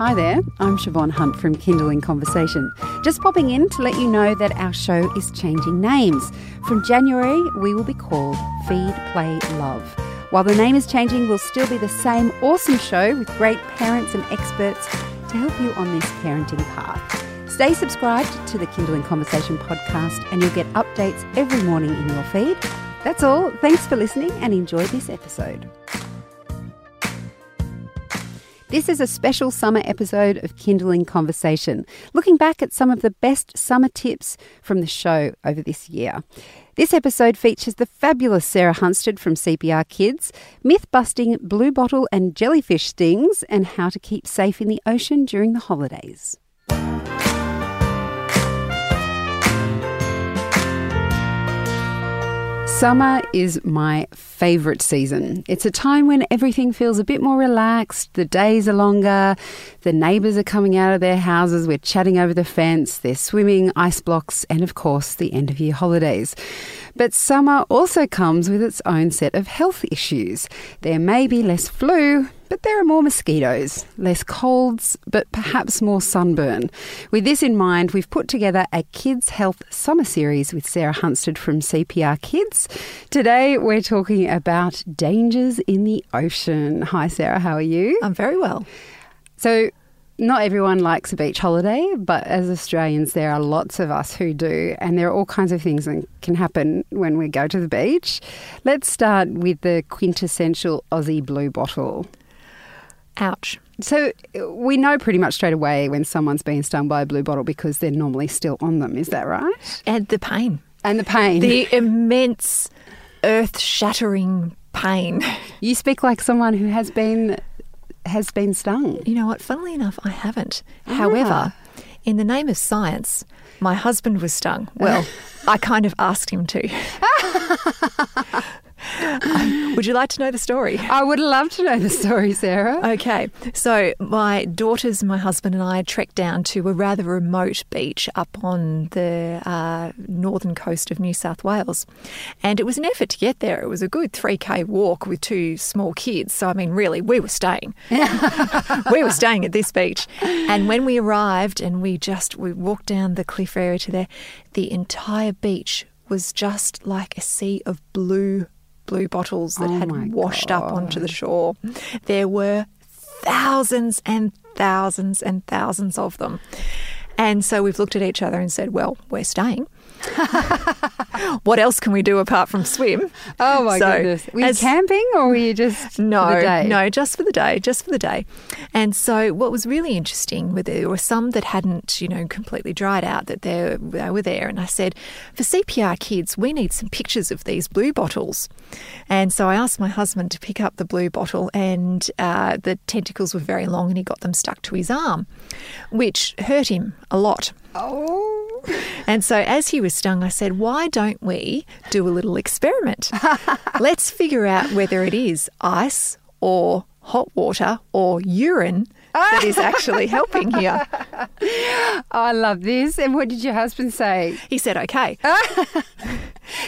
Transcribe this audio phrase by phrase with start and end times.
[0.00, 2.72] Hi there, I'm Siobhan Hunt from Kinderling Conversation.
[3.04, 6.32] Just popping in to let you know that our show is changing names.
[6.66, 9.82] From January, we will be called Feed, Play, Love.
[10.30, 14.14] While the name is changing, we'll still be the same awesome show with great parents
[14.14, 17.50] and experts to help you on this parenting path.
[17.50, 22.24] Stay subscribed to the Kinderling Conversation podcast and you'll get updates every morning in your
[22.24, 22.56] feed.
[23.04, 23.50] That's all.
[23.60, 25.68] Thanks for listening and enjoy this episode.
[28.70, 31.84] This is a special summer episode of Kinderling Conversation,
[32.14, 36.22] looking back at some of the best summer tips from the show over this year.
[36.76, 42.36] This episode features the fabulous Sarah Hunstead from CPR Kids, myth busting blue bottle and
[42.36, 46.38] jellyfish stings, and how to keep safe in the ocean during the holidays.
[52.80, 55.44] Summer is my favourite season.
[55.46, 59.36] It's a time when everything feels a bit more relaxed, the days are longer,
[59.82, 63.70] the neighbours are coming out of their houses, we're chatting over the fence, they're swimming,
[63.76, 66.34] ice blocks, and of course, the end of year holidays.
[66.96, 70.48] But summer also comes with its own set of health issues.
[70.80, 76.02] There may be less flu, but there are more mosquitoes, less colds, but perhaps more
[76.02, 76.68] sunburn.
[77.12, 81.38] With this in mind, we've put together a Kids Health Summer Series with Sarah Hunstead
[81.38, 82.68] from CPR Kids.
[83.08, 86.82] Today, we're talking about dangers in the ocean.
[86.82, 87.98] Hi, Sarah, how are you?
[88.02, 88.66] I'm very well.
[89.36, 89.70] So,
[90.18, 94.34] not everyone likes a beach holiday, but as Australians, there are lots of us who
[94.34, 97.60] do, and there are all kinds of things that can happen when we go to
[97.60, 98.20] the beach.
[98.64, 102.06] Let's start with the quintessential Aussie blue bottle.
[103.20, 103.58] Ouch.
[103.80, 104.12] So
[104.48, 107.78] we know pretty much straight away when someone's been stung by a blue bottle because
[107.78, 108.96] they're normally still on them.
[108.96, 109.82] Is that right?
[109.86, 110.60] And the pain.
[110.84, 111.40] And the pain.
[111.40, 112.68] The immense,
[113.24, 115.22] earth shattering pain.
[115.62, 117.36] You speak like someone who has been
[118.06, 118.98] has been stung.
[119.04, 119.42] You know what?
[119.42, 120.62] Funnily enough, I haven't.
[120.86, 120.94] Ah.
[120.94, 121.52] However,
[122.04, 123.26] in the name of science,
[123.60, 124.68] my husband was stung.
[124.76, 125.04] Well,
[125.46, 126.66] I kind of asked him to.
[129.76, 130.78] would you like to know the story?
[130.78, 132.80] I would love to know the story, Sarah.
[132.92, 133.28] Okay.
[133.54, 138.42] So, my daughters, my husband, and I trekked down to a rather remote beach up
[138.42, 141.86] on the uh, northern coast of New South Wales.
[142.42, 143.60] And it was an effort to get there.
[143.60, 146.32] It was a good 3K walk with two small kids.
[146.32, 147.74] So, I mean, really, we were staying.
[147.90, 150.06] we were staying at this beach.
[150.22, 154.08] And when we arrived and we just we walked down the cliff area to there,
[154.54, 158.46] the entire beach was just like a sea of blue
[158.90, 160.64] blue bottles that oh had washed God.
[160.64, 161.54] up onto the shore.
[162.06, 162.66] There were
[163.22, 166.40] thousands and thousands and thousands of them.
[167.16, 169.68] And so we've looked at each other and said, well, we're staying.
[171.44, 173.10] what else can we do apart from swim?
[173.38, 174.28] Oh my so, goodness!
[174.32, 177.84] Were you as, camping or were you just no, no, just for the day, just
[177.84, 178.24] for the day.
[178.72, 182.72] And so, what was really interesting were there were some that hadn't, you know, completely
[182.72, 184.48] dried out that they they were there.
[184.48, 184.94] And I said,
[185.34, 188.48] for CPR kids, we need some pictures of these blue bottles.
[189.08, 192.76] And so I asked my husband to pick up the blue bottle, and uh, the
[192.86, 195.26] tentacles were very long, and he got them stuck to his arm,
[195.90, 197.52] which hurt him a lot.
[197.74, 198.39] Oh.
[199.06, 203.10] And so, as he was stung, I said, Why don't we do a little experiment?
[203.80, 210.06] Let's figure out whether it is ice or hot water or urine that is actually
[210.18, 210.86] helping here.
[212.10, 212.98] I love this.
[212.98, 214.38] And what did your husband say?
[214.48, 215.18] He said, okay.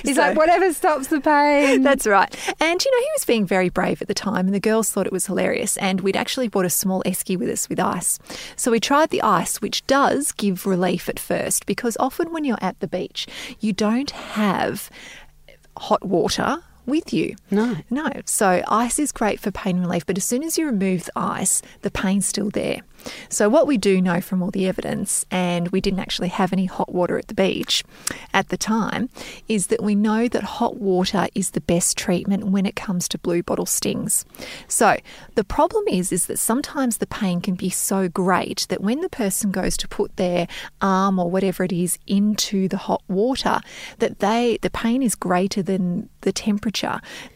[0.03, 1.83] He's so, like, whatever stops the pain.
[1.83, 2.35] That's right.
[2.61, 5.07] And, you know, he was being very brave at the time, and the girls thought
[5.07, 5.77] it was hilarious.
[5.79, 8.19] And we'd actually brought a small esky with us with ice.
[8.57, 12.59] So we tried the ice, which does give relief at first, because often when you're
[12.61, 13.27] at the beach,
[13.61, 14.91] you don't have
[15.77, 17.37] hot water with you.
[17.51, 17.77] No.
[17.91, 18.11] No.
[18.25, 21.63] So ice is great for pain relief, but as soon as you remove the ice,
[21.83, 22.83] the pain's still there.
[23.29, 26.67] So, what we do know from all the evidence, and we didn't actually have any
[26.67, 27.85] hot water at the beach
[28.33, 29.09] at the time,
[29.49, 33.19] is that we know that hot water is the best treatment when it comes to
[33.19, 34.25] blue bottle stings.
[34.69, 34.99] So,
[35.35, 39.09] the problem is, is that sometimes the pain can be so great that when the
[39.09, 40.47] person goes to put their
[40.81, 43.61] arm or whatever it is into the hot water,
[43.99, 46.72] that they the pain is greater than the temperature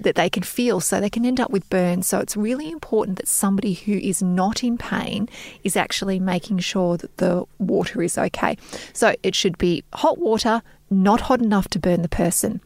[0.01, 2.07] that they can feel, so they can end up with burns.
[2.07, 5.29] So, it's really important that somebody who is not in pain
[5.65, 8.57] is actually making sure that the water is okay.
[8.93, 12.61] So it should be hot water, not hot enough to burn the person.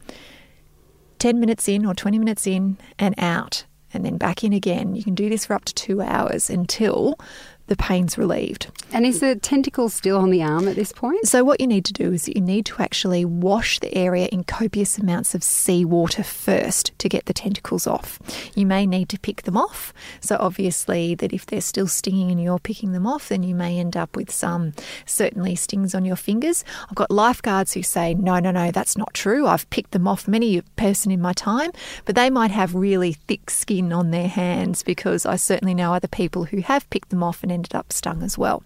[1.19, 4.95] 10 minutes in or 20 minutes in and out, and then back in again.
[4.95, 7.19] You can do this for up to two hours until
[7.67, 8.67] the pain's relieved.
[8.93, 11.27] And is the tentacle still on the arm at this point?
[11.27, 14.43] So, what you need to do is you need to actually wash the area in
[14.43, 18.19] copious amounts of seawater first to get the tentacles off.
[18.55, 19.93] You may need to pick them off.
[20.19, 23.79] So, obviously, that if they're still stinging and you're picking them off, then you may
[23.79, 24.73] end up with some
[25.05, 26.65] certainly stings on your fingers.
[26.89, 29.47] I've got lifeguards who say, no, no, no, that's not true.
[29.47, 31.71] I've picked them off many a person in my time,
[32.05, 36.07] but they might have really thick skin on their hands because I certainly know other
[36.07, 38.63] people who have picked them off and ended up stung as well.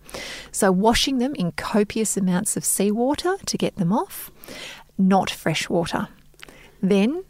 [0.52, 4.32] So, washing them in copious amounts of seawater to get them off,
[4.98, 6.08] not fresh water.
[6.82, 7.24] Then,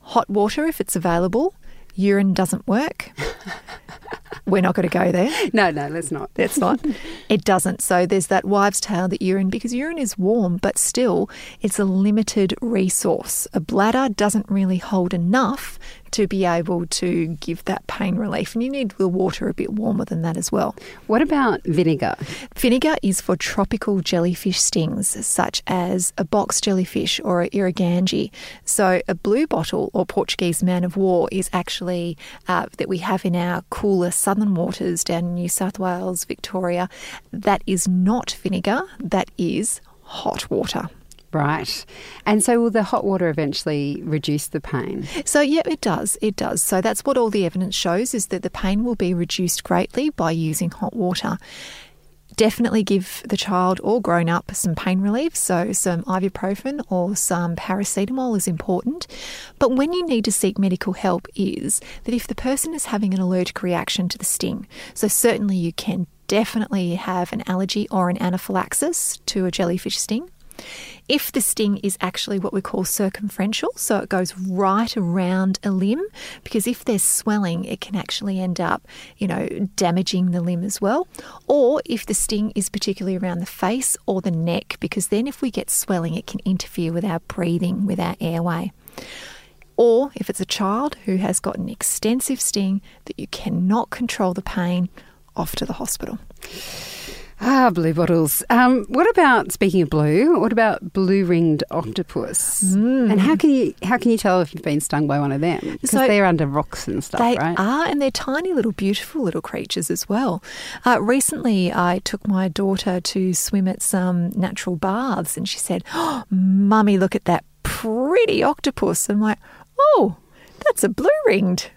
[0.00, 1.54] hot water if it's available.
[1.94, 3.10] Urine doesn't work.
[4.46, 5.30] We're not going to go there.
[5.52, 6.30] No, no, let's not.
[6.36, 6.84] Let's not.
[7.28, 7.80] it doesn't.
[7.80, 11.84] So there's that wives' tale that urine, because urine is warm, but still it's a
[11.84, 13.46] limited resource.
[13.52, 15.78] A bladder doesn't really hold enough
[16.12, 18.54] to be able to give that pain relief.
[18.54, 20.74] And you need the water a bit warmer than that as well.
[21.06, 22.16] What about vinegar?
[22.56, 28.30] Vinegar is for tropical jellyfish stings, such as a box jellyfish or a irukandji.
[28.64, 32.16] So a blue bottle or Portuguese man of war is actually
[32.48, 36.88] uh, that we have in our cooler southern waters down in New South Wales, Victoria.
[37.32, 40.88] That is not vinegar, that is hot water.
[41.32, 41.84] Right.
[42.26, 45.08] And so will the hot water eventually reduce the pain?
[45.24, 46.18] So yeah, it does.
[46.20, 46.60] It does.
[46.60, 50.10] So that's what all the evidence shows is that the pain will be reduced greatly
[50.10, 51.38] by using hot water.
[52.36, 55.36] Definitely give the child or grown up some pain relief.
[55.36, 59.06] So, some ibuprofen or some paracetamol is important.
[59.58, 63.12] But when you need to seek medical help, is that if the person is having
[63.12, 68.08] an allergic reaction to the sting, so certainly you can definitely have an allergy or
[68.08, 70.30] an anaphylaxis to a jellyfish sting.
[71.08, 75.70] If the sting is actually what we call circumferential, so it goes right around a
[75.70, 76.00] limb,
[76.44, 78.86] because if there's swelling, it can actually end up,
[79.18, 81.08] you know, damaging the limb as well.
[81.48, 85.42] Or if the sting is particularly around the face or the neck, because then if
[85.42, 88.72] we get swelling, it can interfere with our breathing, with our airway.
[89.76, 94.34] Or if it's a child who has got an extensive sting that you cannot control
[94.34, 94.88] the pain,
[95.34, 96.18] off to the hospital.
[97.44, 98.44] Ah, blue bottles.
[98.50, 100.38] Um, what about speaking of blue?
[100.38, 102.62] What about blue ringed octopus?
[102.62, 103.10] Mm.
[103.10, 105.40] And how can you how can you tell if you've been stung by one of
[105.40, 105.58] them?
[105.60, 107.58] Because So- they're under rocks and stuff, They right?
[107.58, 110.40] are, and they're tiny little, beautiful little creatures as well.
[110.86, 115.82] Uh, recently, I took my daughter to swim at some natural baths, and she said,
[115.94, 119.38] oh, "Mummy, look at that pretty octopus." I'm like,
[119.96, 120.16] "Oh."
[120.64, 121.70] That's a blue ringed.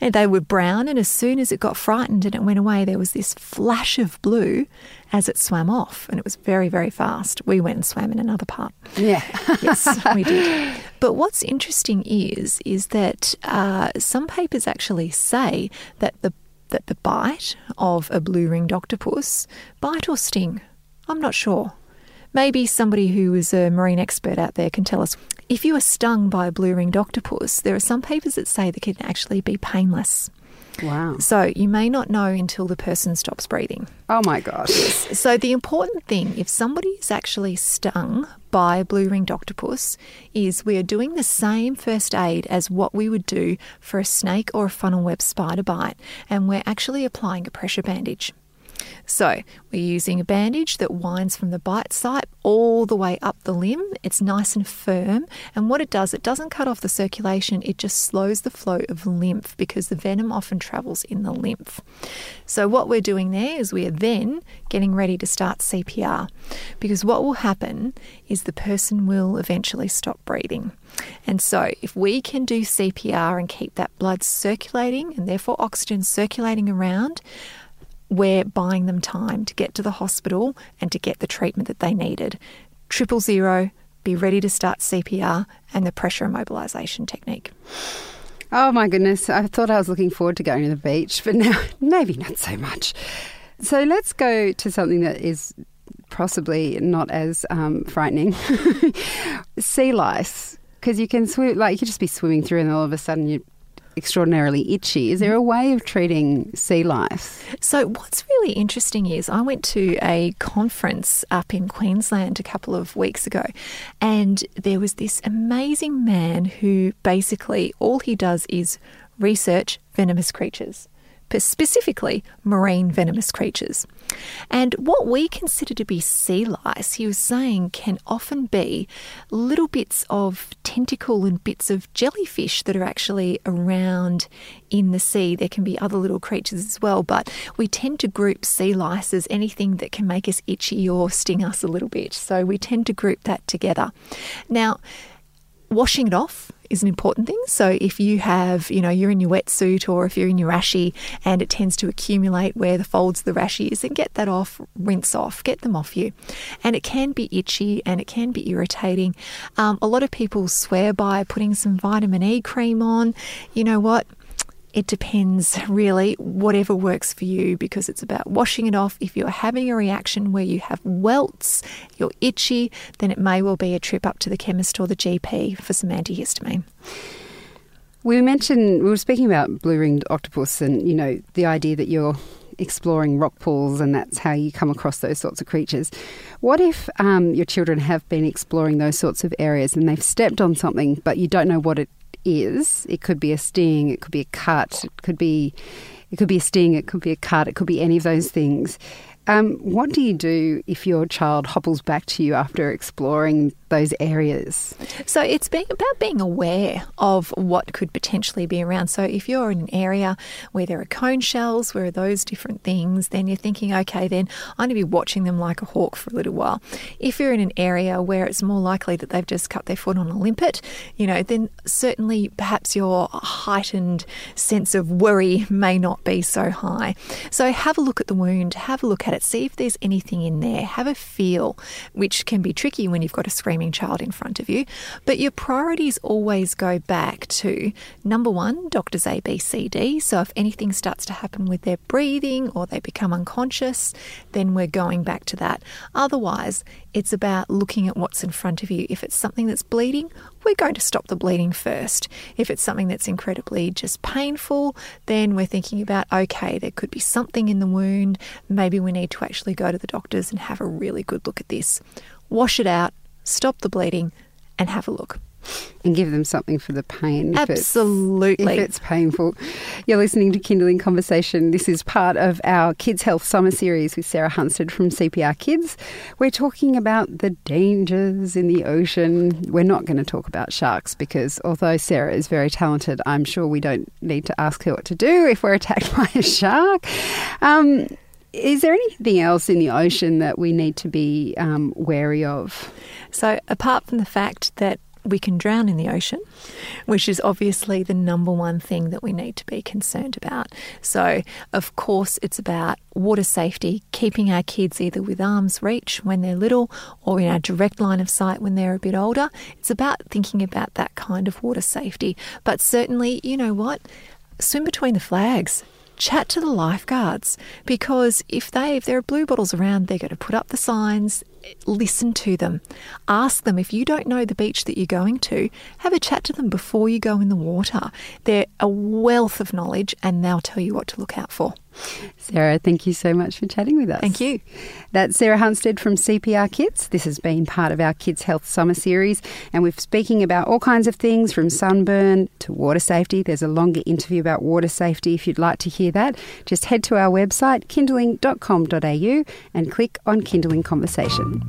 [0.00, 2.84] And they were brown, and as soon as it got frightened and it went away,
[2.84, 4.66] there was this flash of blue
[5.12, 7.42] as it swam off, and it was very, very fast.
[7.46, 9.22] We went and swam in another part Yeah.
[9.62, 10.74] yes, we did.
[11.00, 16.32] But what's interesting is is that uh, some papers actually say that the
[16.70, 19.46] that the bite of a blue ringed octopus,
[19.80, 20.60] bite or sting,
[21.08, 21.72] I'm not sure.
[22.32, 25.16] Maybe somebody who is a marine expert out there can tell us.
[25.48, 28.70] If you are stung by a blue ringed octopus, there are some papers that say
[28.70, 30.30] that can actually be painless.
[30.82, 31.18] wow.
[31.18, 33.86] So you may not know until the person stops breathing.
[34.08, 34.70] Oh my gosh.
[34.70, 39.98] So the important thing, if somebody is actually stung by a blue ringed octopus,
[40.32, 44.04] is we are doing the same first aid as what we would do for a
[44.04, 45.98] snake or a funnel web spider bite,
[46.30, 48.32] and we're actually applying a pressure bandage.
[49.06, 53.36] So we're using a bandage that winds from the bite site all the way up
[53.44, 53.82] the limb.
[54.02, 57.78] It's nice and firm, and what it does, it doesn't cut off the circulation, it
[57.78, 61.80] just slows the flow of lymph because the venom often travels in the lymph.
[62.46, 66.28] So what we're doing there is we are then getting ready to start CPR
[66.80, 67.94] because what will happen
[68.28, 70.72] is the person will eventually stop breathing.
[71.26, 76.02] And so if we can do CPR and keep that blood circulating and therefore oxygen
[76.02, 77.20] circulating around,
[78.08, 81.80] we're buying them time to get to the hospital and to get the treatment that
[81.80, 82.38] they needed.
[82.88, 83.70] Triple zero,
[84.04, 87.50] be ready to start CPR and the pressure immobilization technique.
[88.52, 89.28] Oh my goodness.
[89.28, 92.38] I thought I was looking forward to going to the beach, but now maybe not
[92.38, 92.94] so much.
[93.60, 95.54] So let's go to something that is
[96.10, 98.32] possibly not as um, frightening
[99.58, 100.58] sea lice.
[100.74, 103.26] Because you can swim, like, you just be swimming through and all of a sudden
[103.26, 103.40] you're
[103.96, 105.12] extraordinarily itchy.
[105.12, 107.42] Is there a way of treating sea lice?
[107.60, 112.74] So, what's really interesting is I went to a conference up in Queensland a couple
[112.74, 113.44] of weeks ago,
[114.00, 118.78] and there was this amazing man who basically all he does is
[119.18, 120.88] research venomous creatures.
[121.36, 123.86] specifically marine venomous creatures.
[124.50, 128.88] And what we consider to be sea lice, he was saying, can often be
[129.30, 134.28] little bits of tentacle and bits of jellyfish that are actually around
[134.70, 135.36] in the sea.
[135.36, 139.14] There can be other little creatures as well, but we tend to group sea lice
[139.14, 142.12] as anything that can make us itchy or sting us a little bit.
[142.12, 143.92] So we tend to group that together.
[144.48, 144.78] Now,
[145.70, 147.40] washing it off is an important thing.
[147.46, 150.50] So if you have, you know, you're in your wetsuit or if you're in your
[150.50, 150.92] rashi
[151.24, 154.28] and it tends to accumulate where the folds of the rashi is, then get that
[154.28, 156.12] off, rinse off, get them off you.
[156.62, 159.14] And it can be itchy and it can be irritating.
[159.56, 163.14] Um, a lot of people swear by putting some vitamin E cream on.
[163.52, 164.06] You know what?
[164.74, 168.98] It depends really, whatever works for you, because it's about washing it off.
[169.00, 171.62] If you're having a reaction where you have welts,
[171.96, 174.96] you're itchy, then it may well be a trip up to the chemist or the
[174.96, 176.64] GP for some antihistamine.
[178.02, 181.86] We mentioned, we were speaking about blue ringed octopus and, you know, the idea that
[181.86, 182.16] you're
[182.58, 185.92] exploring rock pools and that's how you come across those sorts of creatures.
[186.40, 190.40] What if um, your children have been exploring those sorts of areas and they've stepped
[190.40, 191.88] on something but you don't know what it
[192.24, 192.86] is.
[192.88, 195.54] It could be a sting, it could be a cut, it could be
[196.10, 198.04] it could be a sting, it could be a cut, it could be any of
[198.04, 198.78] those things.
[199.26, 203.92] Um, what do you do if your child hobbles back to you after exploring those
[203.98, 204.74] areas.
[205.04, 208.86] So it's being about being aware of what could potentially be around.
[208.88, 210.16] So if you're in an area
[210.52, 214.28] where there are cone shells, where are those different things, then you're thinking, okay, then
[214.50, 216.62] I'm going to be watching them like a hawk for a little while.
[217.00, 219.98] If you're in an area where it's more likely that they've just cut their foot
[219.98, 220.60] on a limpet,
[220.96, 226.94] you know, then certainly perhaps your heightened sense of worry may not be so high.
[227.30, 229.78] So have a look at the wound, have a look at it, see if there's
[229.80, 231.56] anything in there, have a feel,
[231.92, 234.66] which can be tricky when you've got a screaming child in front of you.
[235.04, 240.00] But your priorities always go back to number one, doctors A, B, C, D.
[240.00, 243.94] So if anything starts to happen with their breathing or they become unconscious,
[244.32, 245.62] then we're going back to that.
[245.94, 248.86] Otherwise, it's about looking at what's in front of you.
[248.88, 250.10] If it's something that's bleeding,
[250.44, 252.08] we're going to stop the bleeding first.
[252.36, 257.00] If it's something that's incredibly just painful, then we're thinking about okay, there could be
[257.00, 258.18] something in the wound.
[258.48, 261.40] Maybe we need to actually go to the doctors and have a really good look
[261.40, 261.80] at this.
[262.28, 262.92] Wash it out,
[263.24, 264.12] stop the bleeding,
[264.58, 265.18] and have a look.
[265.84, 267.34] And give them something for the pain.
[267.34, 268.54] If Absolutely.
[268.54, 269.34] It's, if it's painful.
[269.86, 271.50] You're listening to Kinderling Conversation.
[271.50, 275.76] This is part of our Kids Health Summer Series with Sarah Hunstead from CPR Kids.
[276.18, 279.42] We're talking about the dangers in the ocean.
[279.50, 283.46] We're not going to talk about sharks because although Sarah is very talented, I'm sure
[283.46, 286.86] we don't need to ask her what to do if we're attacked by a shark.
[287.42, 287.86] Um,
[288.34, 292.72] is there anything else in the ocean that we need to be um, wary of?
[293.10, 296.20] So, apart from the fact that we can drown in the ocean,
[296.86, 300.48] which is obviously the number one thing that we need to be concerned about.
[300.80, 306.22] So, of course, it's about water safety, keeping our kids either with arm's reach when
[306.22, 306.70] they're little
[307.02, 309.30] or in our direct line of sight when they're a bit older.
[309.58, 312.16] It's about thinking about that kind of water safety.
[312.42, 313.82] But certainly, you know what?
[314.38, 315.64] Swim between the flags
[315.96, 320.08] chat to the lifeguards because if they if there are blue bottles around they're going
[320.08, 321.22] to put up the signs
[321.66, 322.60] listen to them.
[323.08, 325.48] Ask them if you don't know the beach that you're going to
[325.78, 327.90] have a chat to them before you go in the water.
[328.24, 331.54] They're a wealth of knowledge and they'll tell you what to look out for
[332.16, 334.00] Sarah, thank you so much for chatting with us.
[334.00, 334.40] Thank you.
[334.92, 336.88] That's Sarah Hunstead from CPR Kids.
[336.88, 339.20] This has been part of our Kids Health Summer Series,
[339.52, 343.22] and we're speaking about all kinds of things from sunburn to water safety.
[343.22, 346.18] There's a longer interview about water safety if you'd like to hear that.
[346.46, 351.42] Just head to our website, kinderling.com.au, and click on Kinderling Conversation.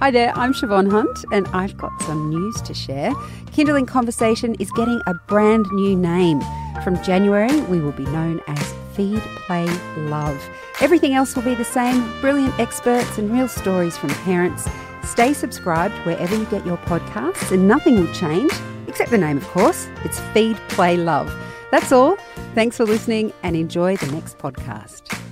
[0.00, 3.12] Hi there, I'm Siobhan Hunt, and I've got some news to share.
[3.52, 6.42] Kinderling Conversation is getting a brand new name.
[6.84, 9.64] From January, we will be known as Feed, Play,
[9.96, 10.38] Love.
[10.82, 14.68] Everything else will be the same brilliant experts and real stories from parents.
[15.02, 18.52] Stay subscribed wherever you get your podcasts, and nothing will change,
[18.86, 19.88] except the name, of course.
[20.04, 21.34] It's Feed, Play, Love.
[21.70, 22.16] That's all.
[22.54, 25.23] Thanks for listening and enjoy the next podcast.